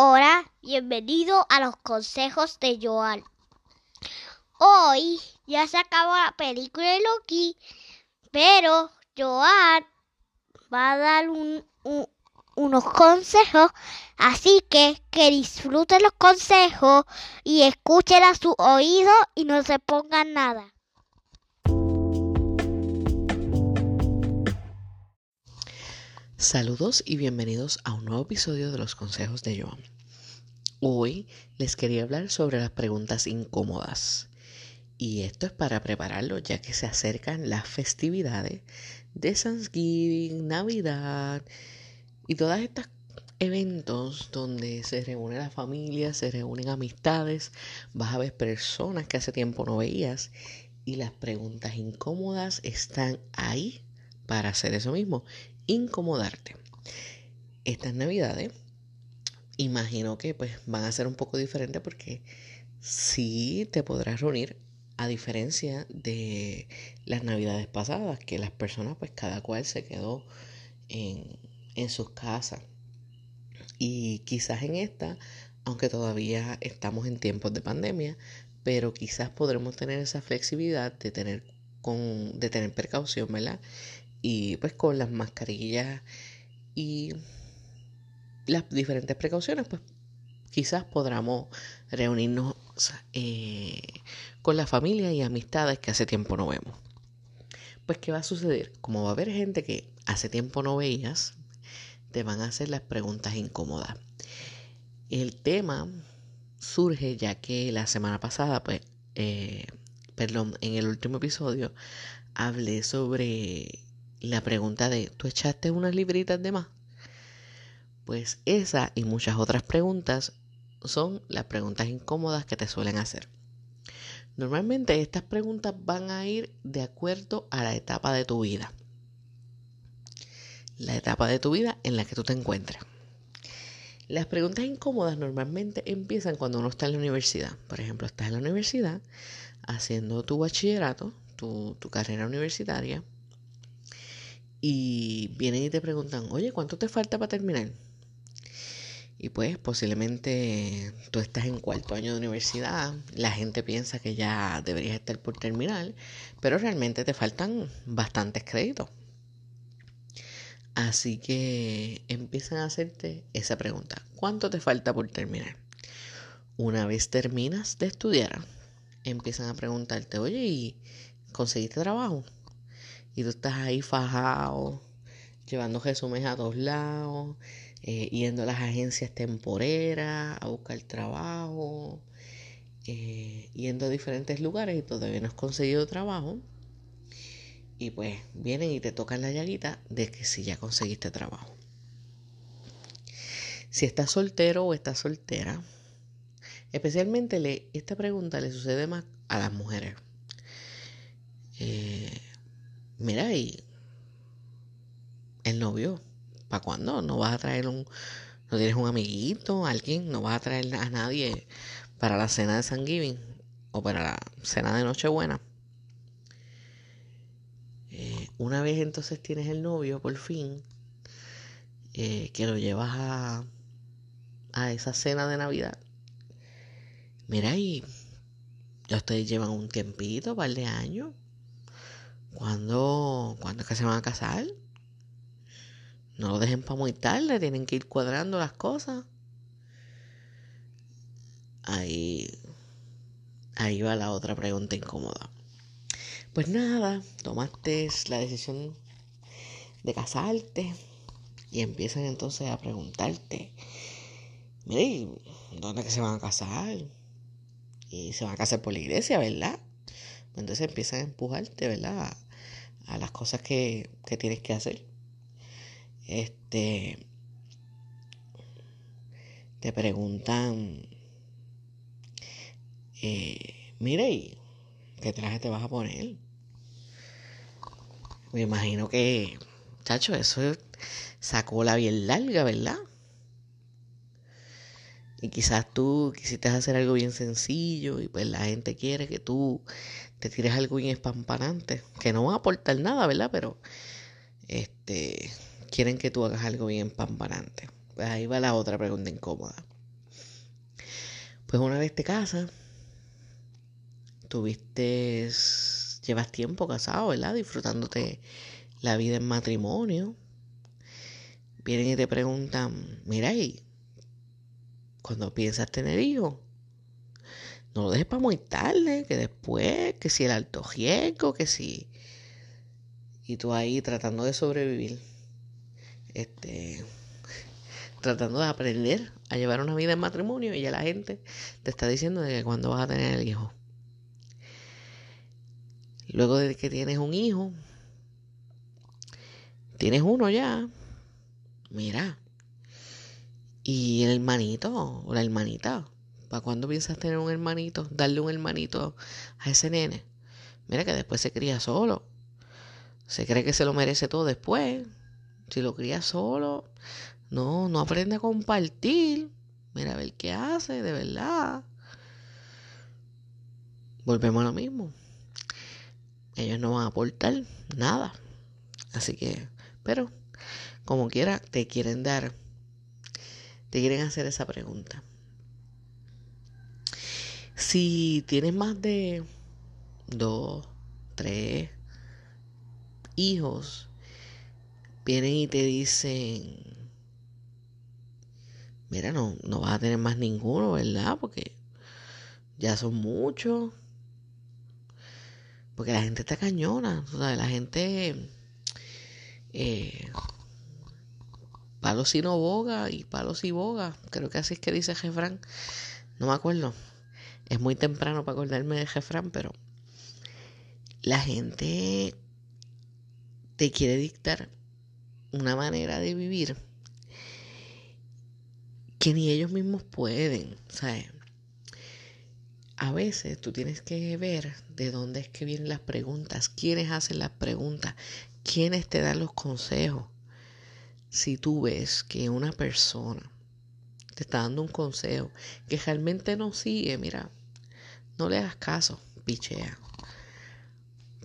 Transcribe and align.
Hola, 0.00 0.44
bienvenido 0.62 1.44
a 1.48 1.58
los 1.58 1.76
consejos 1.78 2.60
de 2.60 2.78
Joan. 2.80 3.24
Hoy 4.60 5.20
ya 5.44 5.66
se 5.66 5.76
acabó 5.76 6.14
la 6.14 6.36
película 6.36 6.86
de 6.86 7.00
Loki, 7.00 7.56
pero 8.30 8.92
Joan 9.16 9.84
va 10.72 10.92
a 10.92 10.98
dar 10.98 11.28
unos 12.54 12.84
consejos, 12.84 13.72
así 14.16 14.64
que 14.70 15.02
que 15.10 15.30
disfruten 15.30 16.04
los 16.04 16.12
consejos 16.12 17.04
y 17.42 17.62
escuchen 17.62 18.22
a 18.22 18.36
su 18.36 18.54
oído 18.56 19.10
y 19.34 19.46
no 19.46 19.64
se 19.64 19.80
pongan 19.80 20.32
nada. 20.32 20.72
Saludos 26.40 27.02
y 27.04 27.16
bienvenidos 27.16 27.80
a 27.82 27.92
un 27.94 28.04
nuevo 28.04 28.22
episodio 28.22 28.70
de 28.70 28.78
los 28.78 28.94
consejos 28.94 29.42
de 29.42 29.60
Joan. 29.60 29.82
Hoy 30.78 31.26
les 31.56 31.74
quería 31.74 32.04
hablar 32.04 32.30
sobre 32.30 32.60
las 32.60 32.70
preguntas 32.70 33.26
incómodas. 33.26 34.28
Y 34.98 35.22
esto 35.22 35.46
es 35.46 35.52
para 35.52 35.82
prepararlo 35.82 36.38
ya 36.38 36.62
que 36.62 36.74
se 36.74 36.86
acercan 36.86 37.50
las 37.50 37.66
festividades 37.66 38.60
de 39.14 39.32
Thanksgiving, 39.32 40.46
Navidad 40.46 41.42
y 42.28 42.36
todos 42.36 42.60
estos 42.60 42.88
eventos 43.40 44.30
donde 44.30 44.84
se 44.84 45.02
reúne 45.02 45.38
la 45.38 45.50
familia, 45.50 46.14
se 46.14 46.30
reúnen 46.30 46.68
amistades, 46.68 47.50
vas 47.94 48.14
a 48.14 48.18
ver 48.18 48.32
personas 48.32 49.08
que 49.08 49.16
hace 49.16 49.32
tiempo 49.32 49.64
no 49.66 49.78
veías 49.78 50.30
y 50.84 50.94
las 50.94 51.10
preguntas 51.10 51.74
incómodas 51.74 52.60
están 52.62 53.18
ahí 53.32 53.82
para 54.26 54.50
hacer 54.50 54.72
eso 54.74 54.92
mismo 54.92 55.24
incomodarte. 55.68 56.56
Estas 57.64 57.94
navidades, 57.94 58.50
imagino 59.56 60.18
que 60.18 60.34
pues 60.34 60.52
van 60.66 60.82
a 60.82 60.90
ser 60.90 61.06
un 61.06 61.14
poco 61.14 61.36
diferentes 61.36 61.80
porque 61.80 62.22
sí 62.80 63.68
te 63.70 63.84
podrás 63.84 64.20
reunir 64.20 64.56
a 64.96 65.06
diferencia 65.06 65.86
de 65.90 66.66
las 67.04 67.22
navidades 67.22 67.68
pasadas, 67.68 68.18
que 68.18 68.38
las 68.38 68.50
personas 68.50 68.96
pues 68.98 69.12
cada 69.14 69.40
cual 69.42 69.64
se 69.64 69.84
quedó 69.84 70.26
en, 70.88 71.38
en 71.76 71.88
sus 71.88 72.10
casas. 72.10 72.60
Y 73.78 74.20
quizás 74.20 74.62
en 74.62 74.74
esta, 74.74 75.16
aunque 75.64 75.88
todavía 75.88 76.58
estamos 76.60 77.06
en 77.06 77.20
tiempos 77.20 77.52
de 77.52 77.60
pandemia, 77.60 78.16
pero 78.64 78.92
quizás 78.92 79.30
podremos 79.30 79.76
tener 79.76 80.00
esa 80.00 80.20
flexibilidad 80.20 80.92
de 80.92 81.10
tener 81.10 81.44
con 81.80 82.38
de 82.40 82.50
tener 82.50 82.74
precaución, 82.74 83.28
¿verdad? 83.30 83.60
Y 84.22 84.56
pues 84.58 84.72
con 84.72 84.98
las 84.98 85.10
mascarillas 85.10 86.02
y 86.74 87.12
las 88.46 88.68
diferentes 88.70 89.16
precauciones, 89.16 89.66
pues 89.68 89.82
quizás 90.50 90.84
podamos 90.84 91.46
reunirnos 91.90 92.54
eh, 93.12 93.80
con 94.42 94.56
la 94.56 94.66
familia 94.66 95.12
y 95.12 95.22
amistades 95.22 95.78
que 95.78 95.90
hace 95.90 96.06
tiempo 96.06 96.36
no 96.36 96.48
vemos. 96.48 96.76
Pues, 97.86 97.98
¿qué 97.98 98.12
va 98.12 98.18
a 98.18 98.22
suceder? 98.22 98.72
Como 98.80 99.04
va 99.04 99.10
a 99.10 99.12
haber 99.12 99.30
gente 99.30 99.64
que 99.64 99.90
hace 100.04 100.28
tiempo 100.28 100.62
no 100.62 100.76
veías, 100.76 101.34
te 102.10 102.22
van 102.22 102.40
a 102.40 102.46
hacer 102.46 102.68
las 102.68 102.82
preguntas 102.82 103.34
incómodas. 103.34 103.96
El 105.08 105.34
tema 105.36 105.88
surge 106.58 107.16
ya 107.16 107.36
que 107.36 107.72
la 107.72 107.86
semana 107.86 108.20
pasada, 108.20 108.62
pues, 108.62 108.82
eh, 109.14 109.64
perdón, 110.16 110.56
en 110.60 110.74
el 110.74 110.86
último 110.86 111.16
episodio, 111.16 111.72
hablé 112.34 112.82
sobre 112.82 113.78
la 114.20 114.42
pregunta 114.42 114.88
de, 114.88 115.10
¿tú 115.16 115.28
echaste 115.28 115.70
unas 115.70 115.94
libritas 115.94 116.42
de 116.42 116.52
más? 116.52 116.66
Pues 118.04 118.38
esa 118.46 118.92
y 118.94 119.04
muchas 119.04 119.36
otras 119.36 119.62
preguntas 119.62 120.32
son 120.84 121.22
las 121.28 121.44
preguntas 121.44 121.88
incómodas 121.88 122.44
que 122.46 122.56
te 122.56 122.66
suelen 122.66 122.98
hacer. 122.98 123.28
Normalmente 124.36 125.00
estas 125.00 125.22
preguntas 125.22 125.74
van 125.78 126.10
a 126.10 126.26
ir 126.26 126.52
de 126.62 126.82
acuerdo 126.82 127.48
a 127.50 127.62
la 127.62 127.74
etapa 127.74 128.12
de 128.12 128.24
tu 128.24 128.40
vida. 128.40 128.72
La 130.78 130.96
etapa 130.96 131.26
de 131.26 131.38
tu 131.38 131.50
vida 131.50 131.78
en 131.82 131.96
la 131.96 132.04
que 132.04 132.14
tú 132.14 132.22
te 132.22 132.32
encuentras. 132.32 132.82
Las 134.06 134.26
preguntas 134.26 134.64
incómodas 134.64 135.18
normalmente 135.18 135.82
empiezan 135.90 136.36
cuando 136.36 136.60
uno 136.60 136.68
está 136.68 136.86
en 136.86 136.92
la 136.92 136.98
universidad. 136.98 137.58
Por 137.66 137.80
ejemplo, 137.80 138.06
estás 138.06 138.28
en 138.28 138.34
la 138.34 138.38
universidad 138.38 139.02
haciendo 139.62 140.22
tu 140.22 140.38
bachillerato, 140.38 141.12
tu, 141.36 141.76
tu 141.78 141.90
carrera 141.90 142.26
universitaria 142.26 143.02
y 144.60 145.28
vienen 145.36 145.62
y 145.62 145.70
te 145.70 145.80
preguntan, 145.80 146.26
oye, 146.30 146.52
¿cuánto 146.52 146.78
te 146.78 146.88
falta 146.88 147.18
para 147.18 147.28
terminar? 147.28 147.70
Y 149.18 149.30
pues 149.30 149.58
posiblemente 149.58 150.92
tú 151.10 151.18
estás 151.18 151.46
en 151.46 151.58
cuarto 151.58 151.94
año 151.94 152.12
de 152.12 152.18
universidad, 152.18 152.94
la 153.14 153.32
gente 153.32 153.64
piensa 153.64 153.98
que 153.98 154.14
ya 154.14 154.62
deberías 154.64 154.94
estar 154.94 155.18
por 155.18 155.36
terminar, 155.36 155.92
pero 156.40 156.56
realmente 156.56 157.04
te 157.04 157.14
faltan 157.14 157.68
bastantes 157.84 158.44
créditos. 158.44 158.88
Así 160.76 161.18
que 161.18 162.02
empiezan 162.06 162.58
a 162.58 162.66
hacerte 162.66 163.24
esa 163.32 163.58
pregunta, 163.58 164.00
¿cuánto 164.14 164.50
te 164.50 164.60
falta 164.60 164.94
por 164.94 165.08
terminar? 165.08 165.56
Una 166.56 166.86
vez 166.86 167.10
terminas 167.10 167.78
de 167.78 167.86
estudiar, 167.86 168.44
empiezan 169.02 169.48
a 169.48 169.54
preguntarte, 169.54 170.18
oye, 170.18 170.44
¿y 170.44 170.76
conseguiste 171.32 171.80
trabajo? 171.80 172.24
Y 173.18 173.24
tú 173.24 173.30
estás 173.30 173.54
ahí 173.54 173.82
fajado, 173.82 174.80
llevando 175.50 175.80
resúmenes 175.80 176.28
a 176.28 176.36
todos 176.36 176.54
lados, 176.54 177.36
eh, 177.82 178.08
yendo 178.10 178.44
a 178.44 178.46
las 178.46 178.60
agencias 178.60 179.10
temporeras 179.10 180.38
a 180.40 180.46
buscar 180.46 180.80
trabajo, 180.82 182.00
eh, 182.86 183.50
yendo 183.54 183.86
a 183.86 183.88
diferentes 183.88 184.38
lugares 184.38 184.78
y 184.78 184.82
todavía 184.82 185.20
no 185.20 185.26
has 185.26 185.34
conseguido 185.34 185.84
trabajo. 185.88 186.38
Y 187.76 187.90
pues 187.90 188.20
vienen 188.34 188.70
y 188.70 188.78
te 188.78 188.92
tocan 188.92 189.20
la 189.20 189.32
llaguita 189.32 189.80
de 189.90 190.12
que 190.12 190.24
si 190.24 190.44
ya 190.44 190.56
conseguiste 190.56 191.10
trabajo. 191.10 191.56
Si 193.68 193.84
estás 193.84 194.12
soltero 194.12 194.64
o 194.64 194.74
estás 194.74 195.00
soltera, 195.00 195.60
especialmente 196.70 197.40
le, 197.40 197.68
esta 197.72 197.96
pregunta 197.96 198.40
le 198.40 198.52
sucede 198.52 198.86
más 198.86 199.06
a 199.26 199.40
las 199.40 199.52
mujeres. 199.52 199.96
Eh, 201.60 201.97
mira, 202.98 203.32
y 203.32 203.64
el 205.44 205.58
novio, 205.58 206.00
¿para 206.48 206.62
cuándo? 206.62 207.02
No 207.02 207.18
vas 207.18 207.32
a 207.34 207.38
traer 207.38 207.66
un, 207.66 207.86
no 208.50 208.58
tienes 208.58 208.76
un 208.76 208.88
amiguito, 208.88 209.66
alguien, 209.66 210.10
no 210.10 210.22
vas 210.22 210.36
a 210.36 210.40
traer 210.40 210.74
a 210.76 210.90
nadie 210.90 211.46
para 211.98 212.16
la 212.16 212.28
cena 212.28 212.56
de 212.56 212.62
San 212.64 212.86
Giving 212.86 213.18
o 213.72 213.82
para 213.82 214.02
la 214.02 214.18
cena 214.42 214.76
de 214.76 214.84
Nochebuena. 214.84 215.40
Eh, 217.90 218.28
una 218.38 218.62
vez 218.62 218.78
entonces 218.78 219.22
tienes 219.22 219.46
el 219.48 219.60
novio, 219.62 220.00
por 220.00 220.16
fin, 220.16 220.62
eh, 221.94 222.30
que 222.32 222.46
lo 222.46 222.56
llevas 222.56 222.90
a, 222.92 223.44
a 224.52 224.72
esa 224.72 224.92
cena 224.92 225.26
de 225.26 225.38
Navidad. 225.38 225.78
Mira, 227.28 227.56
y 227.56 227.84
ya 228.88 228.96
ustedes 228.98 229.28
llevan 229.28 229.50
un 229.50 229.68
tiempito, 229.68 230.34
par 230.34 230.52
de 230.52 230.66
años. 230.66 231.12
¿Cuándo, 232.38 233.36
¿Cuándo 233.40 233.62
es 233.64 233.68
que 233.68 233.74
se 233.74 233.84
van 233.84 233.98
a 233.98 234.02
casar? 234.02 234.46
No 236.18 236.28
lo 236.28 236.38
dejen 236.38 236.62
para 236.62 236.76
muy 236.76 236.92
tarde, 236.92 237.40
tienen 237.40 237.66
que 237.66 237.74
ir 237.74 237.88
cuadrando 237.88 238.38
las 238.38 238.52
cosas. 238.52 239.04
Ahí, 241.64 242.30
ahí 243.56 243.82
va 243.82 243.96
la 243.96 244.12
otra 244.12 244.36
pregunta 244.36 244.76
incómoda. 244.76 245.28
Pues 246.32 246.46
nada, 246.46 247.02
tomaste 247.24 247.88
la 248.06 248.18
decisión 248.18 248.72
de 249.82 249.94
casarte 249.94 250.72
y 251.50 251.62
empiezan 251.62 252.04
entonces 252.04 252.50
a 252.50 252.58
preguntarte, 252.58 253.50
mire, 254.64 255.08
¿dónde 255.58 255.80
es 255.80 255.86
que 255.86 255.92
se 255.92 256.00
van 256.00 256.14
a 256.14 256.20
casar? 256.20 256.84
Y 257.90 258.12
se 258.12 258.24
van 258.24 258.34
a 258.34 258.36
casar 258.36 258.62
por 258.62 258.74
la 258.74 258.78
iglesia, 258.78 259.18
¿verdad? 259.18 259.58
Entonces 260.36 260.68
empiezan 260.68 261.00
a 261.00 261.02
empujarte, 261.02 261.66
¿verdad? 261.66 262.16
A, 262.88 262.98
las 262.98 263.10
cosas 263.10 263.42
que, 263.42 263.90
tienes 264.18 264.40
que 264.40 264.52
hacer. 264.52 264.84
Este. 266.06 266.98
Te 269.60 269.72
preguntan. 269.72 270.86
Eh, 273.02 273.74
mire, 273.78 274.36
¿qué 275.00 275.12
traje 275.12 275.38
te 275.38 275.48
vas 275.48 275.62
a 275.62 275.68
poner? 275.68 276.16
Me 278.32 278.42
imagino 278.42 278.88
que, 278.88 279.38
chacho, 279.84 280.14
eso 280.14 280.54
sacó 281.20 281.64
la 281.64 281.76
bien 281.76 282.06
larga, 282.06 282.44
¿verdad? 282.44 282.76
Y 285.20 285.30
quizás 285.30 285.66
tú 285.72 286.12
quisiste 286.16 286.48
hacer 286.48 286.76
algo 286.76 286.92
bien 286.92 287.10
sencillo 287.12 288.00
y 288.00 288.08
pues 288.08 288.26
la 288.26 288.40
gente 288.40 288.76
quiere 288.76 289.08
que 289.08 289.18
tú 289.18 289.62
te 290.20 290.30
tires 290.30 290.54
algo 290.54 290.76
bien 290.76 290.90
espampanante, 290.90 291.82
que 292.00 292.12
no 292.12 292.24
va 292.24 292.34
a 292.34 292.36
aportar 292.36 292.78
nada, 292.78 293.06
¿verdad? 293.06 293.30
Pero 293.32 293.58
este 294.46 295.30
quieren 295.70 295.98
que 295.98 296.10
tú 296.10 296.24
hagas 296.24 296.44
algo 296.44 296.66
bien 296.66 296.88
espampanante. 296.88 297.68
Pues 297.94 298.08
ahí 298.08 298.26
va 298.26 298.38
la 298.38 298.54
otra 298.54 298.78
pregunta 298.78 299.10
incómoda. 299.10 299.56
Pues 301.46 301.60
una 301.60 301.78
vez 301.78 301.94
te 301.94 302.04
casas, 302.04 302.50
tuviste, 304.28 305.30
llevas 306.06 306.30
tiempo 306.30 306.68
casado, 306.68 307.08
¿verdad? 307.08 307.34
Disfrutándote 307.34 308.20
la 308.82 308.96
vida 308.96 309.16
en 309.16 309.26
matrimonio. 309.26 310.14
Vienen 311.64 311.88
y 311.88 311.96
te 311.96 312.06
preguntan, 312.06 313.02
mira, 313.04 313.32
¿y 313.32 313.64
cuando 315.02 315.34
piensas 315.34 315.70
tener 315.70 315.98
hijos? 316.00 316.36
No 317.74 317.82
lo 317.82 317.90
dejes 317.90 318.06
para 318.06 318.20
muy 318.20 318.36
tarde, 318.36 319.04
que 319.06 319.16
después, 319.16 319.94
que 319.94 320.10
si 320.10 320.24
el 320.24 320.30
alto 320.30 320.62
riesgo, 320.62 321.34
que 321.34 321.46
si... 321.46 321.88
Y 323.26 323.36
tú 323.36 323.52
ahí 323.52 323.82
tratando 323.82 324.24
de 324.24 324.32
sobrevivir. 324.32 324.98
Este 326.14 326.84
tratando 328.00 328.38
de 328.38 328.46
aprender 328.46 329.12
a 329.28 329.36
llevar 329.36 329.60
una 329.60 329.74
vida 329.74 329.92
en 329.92 329.98
matrimonio 329.98 330.54
y 330.54 330.62
ya 330.62 330.70
la 330.70 330.82
gente 330.82 331.20
te 331.62 331.70
está 331.70 331.88
diciendo 331.88 332.20
de 332.20 332.38
que 332.38 332.44
cuando 332.44 332.70
vas 332.70 332.82
a 332.82 332.86
tener 332.86 333.18
el 333.18 333.28
hijo. 333.28 333.52
Luego 336.08 336.38
de 336.38 336.54
que 336.54 336.70
tienes 336.70 336.98
un 336.98 337.12
hijo, 337.12 337.52
tienes 339.76 340.02
uno 340.02 340.30
ya, 340.30 340.68
mira, 341.70 342.18
y 343.70 344.04
el 344.04 344.12
hermanito 344.12 345.02
o 345.04 345.12
la 345.12 345.20
hermanita, 345.20 345.86
¿para 346.30 346.40
cuándo 346.40 346.68
piensas 346.68 346.98
tener 346.98 347.18
un 347.18 347.30
hermanito? 347.30 347.86
Darle 347.90 348.20
un 348.20 348.30
hermanito 348.30 348.96
a 349.40 349.50
ese 349.50 349.68
nene. 349.68 350.06
Mira 350.68 350.86
que 350.86 350.94
después 350.94 351.20
se 351.20 351.32
cría 351.32 351.60
solo. 351.60 352.02
Se 353.06 353.26
cree 353.26 353.44
que 353.44 353.52
se 353.52 353.66
lo 353.66 353.74
merece 353.74 354.08
todo 354.08 354.24
después. 354.24 354.86
Si 355.50 355.60
lo 355.60 355.74
cría 355.74 356.00
solo, 356.00 356.64
no, 357.28 357.68
no 357.68 357.80
aprende 357.80 358.16
a 358.16 358.20
compartir. 358.20 359.28
Mira 359.74 359.92
a 359.92 359.96
ver 359.98 360.14
qué 360.14 360.32
hace, 360.32 360.80
de 360.80 360.92
verdad. 360.92 361.62
Volvemos 364.06 364.40
a 364.40 364.46
lo 364.46 364.54
mismo. 364.54 364.94
Ellos 366.36 366.58
no 366.58 366.72
van 366.72 366.84
a 366.84 366.86
aportar 366.86 367.34
nada. 367.76 368.14
Así 368.94 369.14
que, 369.14 369.46
pero, 369.82 370.10
como 370.86 371.08
quiera, 371.08 371.38
te 371.38 371.66
quieren 371.66 372.02
dar, 372.02 372.32
te 373.70 373.80
quieren 373.80 374.00
hacer 374.00 374.26
esa 374.26 374.46
pregunta. 374.46 375.02
Si 377.54 378.24
tienes 378.26 378.54
más 378.54 378.80
de 378.80 379.24
dos, 380.06 380.66
tres 381.14 381.70
hijos, 383.16 383.88
vienen 385.04 385.34
y 385.34 385.48
te 385.48 385.64
dicen, 385.64 386.56
mira, 388.90 389.12
no, 389.12 389.36
no 389.42 389.60
vas 389.60 389.72
a 389.72 389.78
tener 389.78 389.98
más 389.98 390.16
ninguno, 390.16 390.72
¿verdad? 390.72 391.18
Porque 391.20 391.52
ya 392.58 392.76
son 392.76 392.94
muchos. 392.94 393.72
Porque 395.74 395.92
la 395.92 396.02
gente 396.02 396.22
está 396.22 396.36
cañona, 396.36 397.04
la 397.12 397.46
gente 397.46 398.28
eh, 399.52 400.10
palos 401.88 402.14
y 402.14 402.20
no 402.20 402.36
boga 402.36 402.90
y 402.90 403.04
palos 403.04 403.44
y 403.44 403.50
boga. 403.50 403.96
Creo 404.10 404.28
que 404.28 404.36
así 404.36 404.52
es 404.52 404.60
que 404.60 404.72
dice 404.72 404.94
Jefran. 404.94 405.40
No 406.18 406.26
me 406.26 406.34
acuerdo. 406.34 406.74
Es 407.48 407.60
muy 407.60 407.76
temprano 407.76 408.26
para 408.26 408.34
acordarme 408.34 408.76
de 408.76 408.86
Jefran, 408.86 409.30
pero 409.30 409.54
la 411.00 411.18
gente 411.18 412.14
te 413.56 413.70
quiere 413.70 413.96
dictar 413.96 414.50
una 415.32 415.56
manera 415.56 415.98
de 415.98 416.14
vivir 416.14 416.58
que 418.98 419.14
ni 419.14 419.30
ellos 419.30 419.50
mismos 419.50 419.82
pueden. 419.82 420.58
¿sabes? 420.68 421.06
A 422.76 422.92
veces 422.92 423.40
tú 423.40 423.50
tienes 423.50 423.80
que 423.80 424.14
ver 424.18 424.52
de 424.76 424.90
dónde 424.90 425.20
es 425.20 425.30
que 425.30 425.46
vienen 425.46 425.70
las 425.70 425.80
preguntas, 425.80 426.50
quiénes 426.50 426.90
hacen 426.90 427.18
las 427.18 427.30
preguntas, 427.30 427.94
quiénes 428.42 428.86
te 428.86 429.00
dan 429.00 429.20
los 429.20 429.32
consejos. 429.32 430.04
Si 431.10 431.38
tú 431.38 431.62
ves 431.62 432.02
que 432.02 432.28
una 432.28 432.52
persona 432.52 433.30
te 434.14 434.24
está 434.24 434.42
dando 434.42 434.62
un 434.62 434.68
consejo 434.68 435.30
que 435.68 435.76
realmente 435.76 436.36
no 436.36 436.52
sigue, 436.52 436.98
mira, 436.98 437.30
no 438.18 438.28
le 438.28 438.38
hagas 438.38 438.56
caso, 438.56 439.00
pichea. 439.24 439.78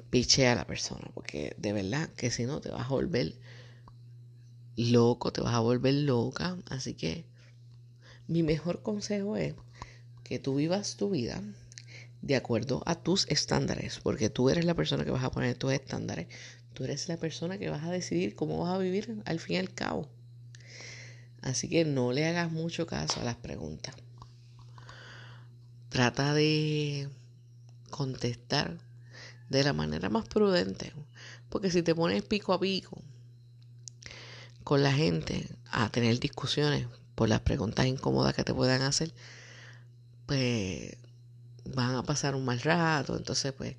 Pichea 0.09 0.51
a 0.51 0.56
la 0.56 0.68
persona, 0.68 1.09
porque 1.13 1.56
de 1.57 1.74
verdad 1.74 2.09
que 2.09 2.30
si 2.30 2.45
no 2.45 2.62
te 2.62 2.69
vas 2.69 2.85
a 2.85 2.89
volver 2.89 3.35
loco, 4.75 5.33
te 5.33 5.41
vas 5.41 5.56
a 5.56 5.59
volver 5.59 5.95
loca. 5.95 6.57
Así 6.69 6.94
que 6.94 7.25
mi 8.27 8.44
mejor 8.44 8.81
consejo 8.83 9.38
es 9.38 9.56
que 10.24 10.39
tú 10.39 10.56
vivas 10.56 10.95
tu 10.95 11.09
vida 11.09 11.41
de 12.21 12.36
acuerdo 12.36 12.83
a 12.86 12.95
tus 12.95 13.27
estándares, 13.27 14.00
porque 14.01 14.29
tú 14.29 14.50
eres 14.50 14.65
la 14.65 14.75
persona 14.75 15.03
que 15.03 15.12
vas 15.12 15.24
a 15.24 15.31
poner 15.31 15.57
tus 15.57 15.74
estándares, 15.74 16.27
tú 16.73 16.83
eres 16.83 17.07
la 17.07 17.17
persona 17.17 17.57
que 17.57 17.69
vas 17.69 17.83
a 17.83 17.91
decidir 17.91 18.35
cómo 18.35 18.59
vas 18.63 18.73
a 18.73 18.77
vivir 18.77 19.21
al 19.25 19.39
fin 19.39 19.55
y 19.55 19.59
al 19.59 19.73
cabo. 19.73 20.09
Así 21.41 21.67
que 21.69 21.85
no 21.85 22.11
le 22.11 22.25
hagas 22.25 22.51
mucho 22.51 22.87
caso 22.87 23.19
a 23.19 23.23
las 23.23 23.35
preguntas. 23.35 23.95
Trata 25.89 26.33
de 26.33 27.09
contestar 27.89 28.77
de 29.49 29.63
la 29.63 29.73
manera 29.73 30.09
más 30.09 30.27
prudente, 30.27 30.93
porque 31.49 31.69
si 31.69 31.83
te 31.83 31.93
pones 31.93 32.23
pico 32.23 32.53
a 32.53 32.59
pico 32.59 33.01
con 34.63 34.81
la 34.81 34.93
gente 34.93 35.47
a 35.69 35.89
tener 35.89 36.19
discusiones 36.19 36.87
por 37.15 37.29
las 37.29 37.41
preguntas 37.41 37.85
incómodas 37.85 38.33
que 38.33 38.43
te 38.43 38.53
puedan 38.53 38.81
hacer, 38.81 39.13
pues 40.25 40.97
van 41.65 41.95
a 41.95 42.03
pasar 42.03 42.35
un 42.35 42.45
mal 42.45 42.61
rato, 42.61 43.15
entonces 43.17 43.53
pues 43.53 43.75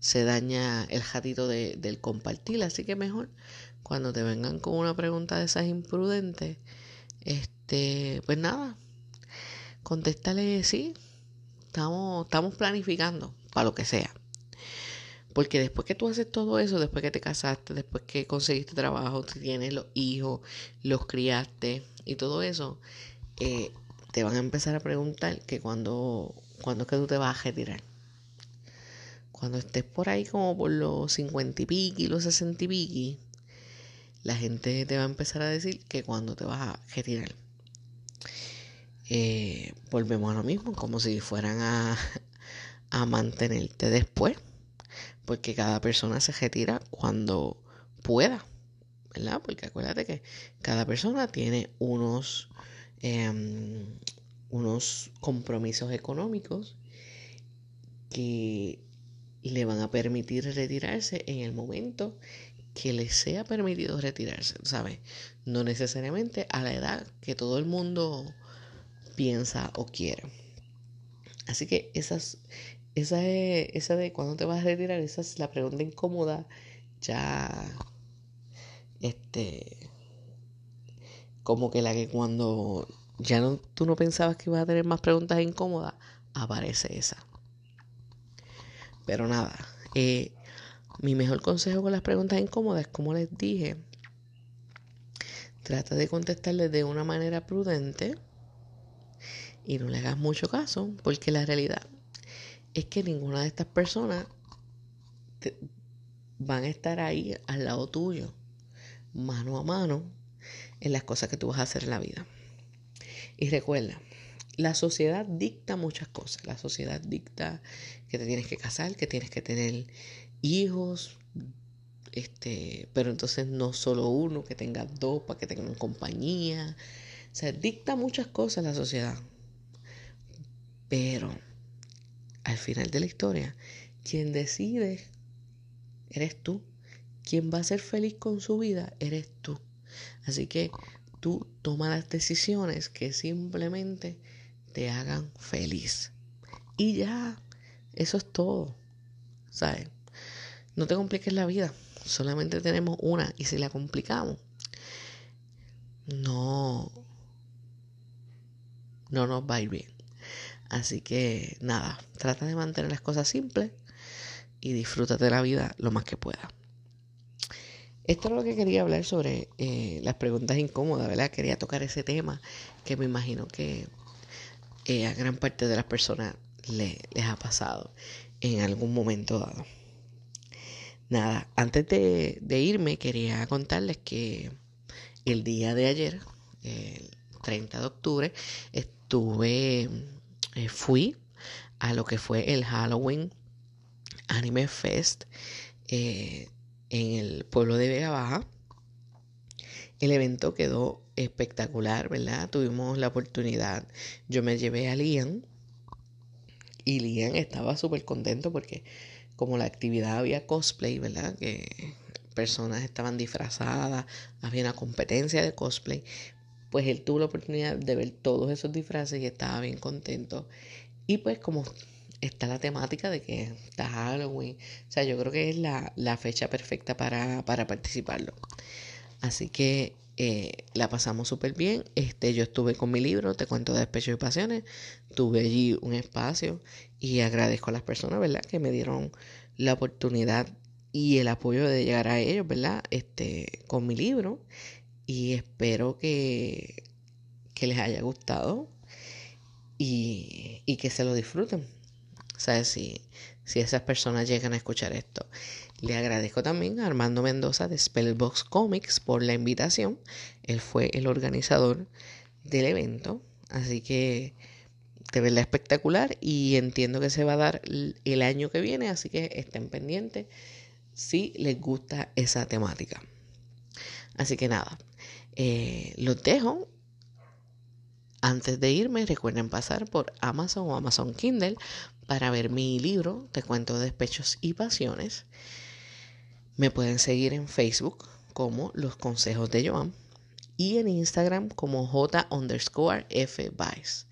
se 0.00 0.24
daña 0.24 0.84
el 0.84 1.02
jatito 1.02 1.48
de, 1.48 1.76
del 1.76 2.00
compartir, 2.00 2.62
así 2.62 2.84
que 2.84 2.96
mejor 2.96 3.28
cuando 3.82 4.12
te 4.12 4.22
vengan 4.22 4.58
con 4.58 4.74
una 4.74 4.96
pregunta 4.96 5.38
de 5.38 5.44
esas 5.44 5.66
imprudentes, 5.66 6.58
este, 7.24 8.20
pues 8.26 8.36
nada, 8.36 8.76
contéstale 9.82 10.64
sí, 10.64 10.94
estamos, 11.66 12.26
estamos 12.26 12.56
planificando 12.56 13.32
para 13.52 13.64
lo 13.64 13.74
que 13.74 13.84
sea. 13.84 14.12
Porque 15.32 15.60
después 15.60 15.84
que 15.84 15.94
tú 15.94 16.08
haces 16.08 16.30
todo 16.32 16.58
eso, 16.58 16.80
después 16.80 17.02
que 17.02 17.10
te 17.10 17.20
casaste, 17.20 17.74
después 17.74 18.02
que 18.06 18.26
conseguiste 18.26 18.74
trabajo, 18.74 19.22
tienes 19.22 19.72
los 19.74 19.86
hijos, 19.94 20.40
los 20.82 21.06
criaste 21.06 21.84
y 22.04 22.16
todo 22.16 22.42
eso, 22.42 22.80
eh, 23.38 23.70
te 24.12 24.24
van 24.24 24.34
a 24.34 24.38
empezar 24.38 24.74
a 24.74 24.80
preguntar 24.80 25.40
que 25.42 25.60
cuando, 25.60 26.34
cuando 26.62 26.84
es 26.84 26.88
que 26.88 26.96
tú 26.96 27.06
te 27.06 27.18
vas 27.18 27.38
a 27.38 27.42
retirar. 27.42 27.82
Cuando 29.38 29.58
estés 29.58 29.84
por 29.84 30.08
ahí 30.08 30.24
como 30.24 30.56
por 30.56 30.70
los 30.70 31.12
50 31.12 31.62
y 31.62 31.66
piqui, 31.66 32.06
los 32.08 32.24
60 32.24 32.64
y 32.64 32.68
piqui, 32.68 33.18
la 34.22 34.36
gente 34.36 34.86
te 34.86 34.96
va 34.96 35.02
a 35.02 35.06
empezar 35.06 35.42
a 35.42 35.48
decir 35.48 35.80
que 35.88 36.02
cuando 36.02 36.34
te 36.36 36.44
vas 36.44 36.60
a 36.60 36.80
retirar. 36.94 37.34
Eh, 39.08 39.72
volvemos 39.90 40.32
a 40.32 40.34
lo 40.34 40.42
mismo, 40.42 40.72
como 40.72 40.98
si 40.98 41.20
fueran 41.20 41.60
a, 41.60 41.96
a 42.90 43.06
mantenerte 43.06 43.90
después 43.90 44.36
porque 45.26 45.54
cada 45.54 45.80
persona 45.80 46.20
se 46.20 46.32
retira 46.32 46.80
cuando 46.90 47.58
pueda, 48.02 48.42
¿verdad? 49.12 49.42
Porque 49.44 49.66
acuérdate 49.66 50.06
que 50.06 50.22
cada 50.62 50.86
persona 50.86 51.26
tiene 51.26 51.68
unos, 51.78 52.48
em, 53.02 53.98
unos 54.48 55.10
compromisos 55.20 55.92
económicos 55.92 56.76
que 58.08 58.78
le 59.50 59.64
van 59.64 59.80
a 59.80 59.90
permitir 59.90 60.44
retirarse 60.54 61.24
en 61.26 61.38
el 61.40 61.52
momento 61.52 62.16
que 62.74 62.92
les 62.92 63.14
sea 63.14 63.44
permitido 63.44 64.00
retirarse, 64.00 64.56
¿sabes? 64.62 64.98
No 65.44 65.64
necesariamente 65.64 66.46
a 66.50 66.62
la 66.62 66.74
edad 66.74 67.06
que 67.20 67.34
todo 67.34 67.58
el 67.58 67.64
mundo 67.64 68.24
piensa 69.16 69.70
o 69.74 69.86
quiere. 69.86 70.24
Así 71.46 71.66
que 71.66 71.90
esas, 71.94 72.38
esa, 72.94 73.24
es, 73.24 73.68
esa 73.72 73.96
de 73.96 74.12
cuándo 74.12 74.36
te 74.36 74.44
vas 74.44 74.60
a 74.60 74.64
retirar, 74.64 75.00
esa 75.00 75.22
es 75.22 75.38
la 75.38 75.50
pregunta 75.50 75.82
incómoda. 75.82 76.46
Ya, 77.00 77.50
este, 79.00 79.90
como 81.42 81.70
que 81.70 81.82
la 81.82 81.94
que 81.94 82.08
cuando 82.08 82.88
ya 83.18 83.40
no, 83.40 83.56
tú 83.74 83.86
no 83.86 83.96
pensabas 83.96 84.36
que 84.36 84.50
ibas 84.50 84.62
a 84.62 84.66
tener 84.66 84.84
más 84.84 85.00
preguntas 85.00 85.40
incómodas, 85.40 85.94
aparece 86.34 86.98
esa. 86.98 87.25
Pero 89.06 89.26
nada, 89.28 89.56
eh, 89.94 90.32
mi 91.00 91.14
mejor 91.14 91.40
consejo 91.40 91.82
con 91.82 91.92
las 91.92 92.02
preguntas 92.02 92.38
incómodas, 92.40 92.86
como 92.88 93.14
les 93.14 93.28
dije, 93.38 93.76
trata 95.62 95.94
de 95.94 96.08
contestarles 96.08 96.70
de 96.70 96.84
una 96.84 97.04
manera 97.04 97.46
prudente 97.46 98.18
y 99.64 99.78
no 99.78 99.88
le 99.88 99.98
hagas 99.98 100.18
mucho 100.18 100.48
caso, 100.48 100.90
porque 101.02 101.30
la 101.30 101.46
realidad 101.46 101.86
es 102.74 102.84
que 102.84 103.02
ninguna 103.02 103.40
de 103.40 103.48
estas 103.48 103.66
personas 103.66 104.26
van 106.38 106.64
a 106.64 106.68
estar 106.68 107.00
ahí 107.00 107.36
al 107.46 107.64
lado 107.64 107.88
tuyo, 107.88 108.34
mano 109.14 109.58
a 109.58 109.62
mano, 109.62 110.02
en 110.80 110.92
las 110.92 111.04
cosas 111.04 111.28
que 111.28 111.36
tú 111.36 111.48
vas 111.48 111.58
a 111.58 111.62
hacer 111.62 111.84
en 111.84 111.90
la 111.90 111.98
vida. 111.98 112.26
Y 113.36 113.50
recuerda, 113.50 113.98
la 114.56 114.74
sociedad 114.74 115.26
dicta 115.26 115.76
muchas 115.76 116.08
cosas. 116.08 116.46
La 116.46 116.56
sociedad 116.56 117.00
dicta 117.00 117.62
que 118.08 118.18
te 118.18 118.26
tienes 118.26 118.46
que 118.46 118.56
casar, 118.56 118.96
que 118.96 119.06
tienes 119.06 119.30
que 119.30 119.42
tener 119.42 119.86
hijos, 120.42 121.18
este, 122.12 122.88
pero 122.92 123.10
entonces 123.10 123.46
no 123.46 123.72
solo 123.72 124.08
uno, 124.08 124.44
que 124.44 124.54
tenga 124.54 124.86
dos 124.86 125.22
para 125.22 125.38
que 125.38 125.46
tengan 125.46 125.74
compañía. 125.74 126.76
O 127.32 127.34
sea, 127.34 127.52
dicta 127.52 127.96
muchas 127.96 128.26
cosas 128.26 128.64
la 128.64 128.74
sociedad. 128.74 129.18
Pero 130.88 131.36
al 132.44 132.56
final 132.56 132.90
de 132.90 133.00
la 133.00 133.06
historia, 133.06 133.56
quien 134.02 134.32
decide 134.32 135.04
eres 136.10 136.42
tú. 136.42 136.62
Quien 137.22 137.50
va 137.52 137.58
a 137.58 137.64
ser 137.64 137.80
feliz 137.80 138.14
con 138.14 138.40
su 138.40 138.56
vida 138.58 138.94
eres 139.00 139.28
tú. 139.42 139.58
Así 140.24 140.46
que 140.46 140.70
tú 141.20 141.46
toma 141.60 141.90
las 141.90 142.08
decisiones 142.08 142.88
que 142.88 143.12
simplemente 143.12 144.16
te 144.76 144.90
hagan 144.90 145.32
feliz. 145.38 146.12
Y 146.76 146.96
ya, 146.96 147.40
eso 147.94 148.18
es 148.18 148.30
todo. 148.30 148.74
¿Sabes? 149.48 149.88
No 150.74 150.86
te 150.86 150.94
compliques 150.94 151.32
la 151.32 151.46
vida. 151.46 151.72
Solamente 152.04 152.60
tenemos 152.60 152.98
una. 153.00 153.32
Y 153.38 153.46
si 153.46 153.56
la 153.56 153.70
complicamos, 153.70 154.36
no, 156.04 156.92
no 159.08 159.26
nos 159.26 159.44
va 159.44 159.54
a 159.54 159.60
ir 159.62 159.70
bien. 159.70 159.90
Así 160.68 161.00
que 161.00 161.56
nada, 161.62 161.98
trata 162.18 162.44
de 162.44 162.54
mantener 162.54 162.90
las 162.90 163.00
cosas 163.00 163.26
simples 163.26 163.70
y 164.60 164.74
disfrútate 164.74 165.24
de 165.24 165.30
la 165.30 165.40
vida 165.40 165.74
lo 165.78 165.90
más 165.90 166.04
que 166.04 166.18
pueda. 166.18 166.50
Esto 168.04 168.28
es 168.28 168.34
lo 168.34 168.44
que 168.44 168.56
quería 168.56 168.82
hablar 168.82 169.06
sobre 169.06 169.48
eh, 169.56 170.00
las 170.02 170.16
preguntas 170.16 170.58
incómodas, 170.58 171.08
¿verdad? 171.08 171.30
Quería 171.30 171.58
tocar 171.58 171.82
ese 171.82 172.02
tema 172.02 172.42
que 172.84 172.98
me 172.98 173.06
imagino 173.06 173.48
que 173.48 173.88
eh, 174.86 175.06
a 175.06 175.14
gran 175.14 175.36
parte 175.36 175.66
de 175.66 175.74
las 175.74 175.84
personas 175.84 176.36
les 176.68 176.98
ha 177.24 177.36
pasado 177.36 177.92
en 178.40 178.60
algún 178.60 178.94
momento 178.94 179.38
dado. 179.40 179.66
Nada, 181.08 181.48
antes 181.56 181.86
de, 181.88 182.60
irme 182.60 182.96
quería 182.98 183.46
contarles 183.46 183.96
que 183.98 184.52
el 185.24 185.44
día 185.44 185.74
de 185.74 185.86
ayer, 185.86 186.20
el 186.62 187.10
30 187.42 187.80
de 187.80 187.86
octubre, 187.86 188.32
estuve, 188.72 189.88
eh, 190.54 190.68
fui 190.68 191.16
a 191.80 191.92
lo 191.92 192.04
que 192.04 192.18
fue 192.18 192.54
el 192.54 192.64
Halloween 192.64 193.32
Anime 194.28 194.68
Fest 194.68 195.24
en 195.88 196.48
el 196.90 197.44
pueblo 197.44 197.76
de 197.76 197.88
Vega 197.88 198.10
Baja. 198.10 198.46
El 200.00 200.12
evento 200.12 200.54
quedó 200.54 201.02
espectacular, 201.16 202.08
¿verdad? 202.08 202.50
Tuvimos 202.50 202.98
la 202.98 203.08
oportunidad. 203.08 203.86
Yo 204.28 204.42
me 204.42 204.58
llevé 204.58 204.88
a 204.88 204.96
Lian 204.96 205.46
y 206.84 207.00
Lian 207.00 207.34
estaba 207.36 207.76
súper 207.76 208.04
contento 208.04 208.52
porque 208.52 208.84
como 209.36 209.58
la 209.58 209.64
actividad 209.64 210.18
había 210.18 210.46
cosplay, 210.46 210.98
¿verdad? 210.98 211.36
Que 211.36 211.94
personas 212.34 212.82
estaban 212.84 213.16
disfrazadas, 213.16 214.06
había 214.42 214.62
una 214.62 214.74
competencia 214.74 215.42
de 215.42 215.54
cosplay, 215.54 216.04
pues 216.70 216.86
él 216.86 217.02
tuvo 217.02 217.20
la 217.20 217.24
oportunidad 217.26 217.76
de 217.76 217.96
ver 217.96 218.10
todos 218.10 218.50
esos 218.50 218.72
disfraces 218.72 219.22
y 219.22 219.26
estaba 219.26 219.60
bien 219.60 219.78
contento. 219.78 220.48
Y 221.06 221.18
pues 221.18 221.38
como 221.38 221.64
está 222.20 222.46
la 222.46 222.58
temática 222.58 223.10
de 223.10 223.22
que 223.22 223.42
está 223.68 223.88
Halloween. 223.88 224.56
O 224.88 224.92
sea, 224.92 225.04
yo 225.04 225.18
creo 225.18 225.32
que 225.32 225.50
es 225.50 225.56
la, 225.56 226.16
fecha 226.16 226.48
perfecta 226.48 226.96
para, 226.96 227.44
participarlo. 227.44 228.34
Así 229.26 229.48
que 229.48 229.94
eh, 230.16 230.52
la 230.74 230.88
pasamos 230.88 231.28
súper 231.28 231.54
bien. 231.54 231.84
Este, 231.94 232.32
yo 232.32 232.44
estuve 232.44 232.74
con 232.74 232.90
mi 232.90 233.00
libro, 233.00 233.34
Te 233.34 233.46
cuento 233.46 233.72
de 233.72 233.80
despechos 233.80 234.14
y 234.14 234.16
pasiones. 234.16 234.64
Tuve 235.14 235.40
allí 235.40 235.76
un 235.82 235.94
espacio 235.94 236.60
y 237.00 237.20
agradezco 237.20 237.70
a 237.70 237.72
las 237.72 237.82
personas, 237.82 238.20
¿verdad? 238.20 238.42
Que 238.42 238.58
me 238.58 238.70
dieron 238.70 239.12
la 239.56 239.74
oportunidad 239.74 240.48
y 240.92 241.18
el 241.18 241.28
apoyo 241.28 241.68
de 241.68 241.84
llegar 241.84 242.08
a 242.08 242.20
ellos, 242.20 242.46
¿verdad? 242.46 242.82
Este, 242.90 243.60
con 243.66 243.86
mi 243.86 243.96
libro. 243.96 244.40
Y 245.06 245.34
espero 245.34 245.98
que, 245.98 246.84
que 247.54 247.66
les 247.66 247.78
haya 247.78 248.00
gustado 248.00 248.68
y, 249.78 250.62
y 250.66 250.76
que 250.76 250.90
se 250.90 251.04
lo 251.04 251.14
disfruten. 251.14 251.64
¿Sabes? 252.36 252.68
Si, 252.68 253.00
si 253.44 253.60
esas 253.60 253.82
personas 253.82 254.28
llegan 254.28 254.52
a 254.52 254.56
escuchar 254.56 254.92
esto. 254.92 255.26
Le 255.80 255.96
agradezco 255.96 256.42
también 256.42 256.80
a 256.80 256.86
Armando 256.86 257.22
Mendoza 257.22 257.68
de 257.68 257.76
Spellbox 257.76 258.44
Comics 258.44 259.00
por 259.00 259.22
la 259.22 259.34
invitación. 259.34 259.98
Él 260.42 260.60
fue 260.60 260.90
el 260.94 261.06
organizador 261.06 261.86
del 262.44 262.66
evento. 262.66 263.20
Así 263.50 263.82
que 263.82 264.34
de 265.12 265.20
verdad 265.20 265.40
espectacular 265.40 266.16
y 266.20 266.56
entiendo 266.56 266.98
que 267.00 267.10
se 267.10 267.24
va 267.24 267.34
a 267.34 267.36
dar 267.36 267.62
el 267.64 268.22
año 268.22 268.50
que 268.50 268.60
viene. 268.60 268.88
Así 268.88 269.10
que 269.10 269.30
estén 269.34 269.68
pendientes 269.68 270.26
si 270.94 271.34
les 271.36 271.60
gusta 271.60 272.10
esa 272.16 272.46
temática. 272.46 273.02
Así 274.16 274.38
que 274.38 274.48
nada, 274.48 274.78
eh, 275.36 275.92
los 275.98 276.22
dejo 276.22 276.68
antes 278.22 278.58
de 278.58 278.72
irme, 278.72 279.04
recuerden 279.04 279.50
pasar 279.50 279.88
por 279.88 280.12
Amazon 280.20 280.68
o 280.68 280.74
Amazon 280.74 281.12
Kindle 281.12 281.56
para 282.06 282.30
ver 282.30 282.48
mi 282.48 282.80
libro, 282.80 283.28
Te 283.30 283.42
cuento 283.42 283.78
despechos 283.78 284.38
y 284.40 284.54
pasiones. 284.54 285.26
Me 286.56 286.70
pueden 286.70 286.98
seguir 286.98 287.34
en 287.34 287.48
Facebook 287.48 288.08
como 288.32 288.70
Los 288.74 288.96
Consejos 288.96 289.50
de 289.50 289.68
Joan 289.68 289.92
y 290.56 290.78
en 290.78 290.88
Instagram 290.88 291.50
como 291.50 291.86
J 291.86 292.26
underscore 292.30 293.04
F 293.10 293.50
Vice. 293.50 294.06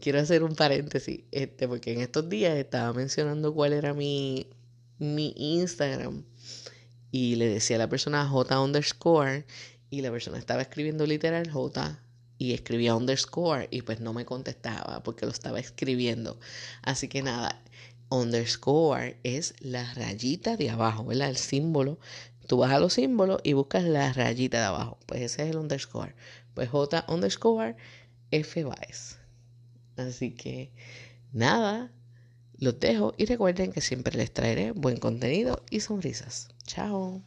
Quiero 0.00 0.18
hacer 0.18 0.42
un 0.42 0.56
paréntesis, 0.56 1.20
este, 1.30 1.68
porque 1.68 1.92
en 1.92 2.00
estos 2.00 2.28
días 2.28 2.56
estaba 2.56 2.92
mencionando 2.92 3.54
cuál 3.54 3.72
era 3.72 3.94
mi, 3.94 4.48
mi 4.98 5.34
Instagram 5.36 6.24
y 7.12 7.36
le 7.36 7.46
decía 7.48 7.76
a 7.76 7.78
la 7.78 7.88
persona 7.88 8.26
J 8.26 8.60
underscore 8.60 9.46
y 9.88 10.02
la 10.02 10.10
persona 10.10 10.36
estaba 10.38 10.62
escribiendo 10.62 11.06
literal 11.06 11.48
J 11.48 12.00
y 12.38 12.54
escribía 12.54 12.96
underscore 12.96 13.68
y 13.70 13.82
pues 13.82 14.00
no 14.00 14.12
me 14.12 14.24
contestaba 14.24 15.00
porque 15.04 15.26
lo 15.26 15.32
estaba 15.32 15.60
escribiendo. 15.60 16.40
Así 16.82 17.06
que 17.06 17.22
nada, 17.22 17.62
underscore 18.10 19.18
es 19.22 19.54
la 19.60 19.92
rayita 19.94 20.56
de 20.56 20.70
abajo, 20.70 21.04
¿verdad? 21.04 21.30
El 21.30 21.36
símbolo. 21.36 21.98
Tú 22.46 22.58
vas 22.58 22.72
a 22.72 22.78
los 22.78 22.94
símbolos 22.94 23.40
y 23.42 23.54
buscas 23.54 23.84
la 23.84 24.12
rayita 24.12 24.58
de 24.58 24.64
abajo. 24.64 24.98
Pues 25.06 25.22
ese 25.22 25.44
es 25.44 25.50
el 25.50 25.56
underscore. 25.56 26.14
Pues 26.54 26.68
J 26.68 27.04
underscore 27.08 27.76
F 28.30 28.64
Vice. 28.64 29.16
Así 29.96 30.32
que 30.32 30.72
nada, 31.32 31.92
los 32.58 32.78
dejo 32.80 33.14
y 33.16 33.26
recuerden 33.26 33.72
que 33.72 33.80
siempre 33.80 34.16
les 34.16 34.32
traeré 34.32 34.72
buen 34.72 34.98
contenido 34.98 35.62
y 35.70 35.80
sonrisas. 35.80 36.48
Chao. 36.66 37.22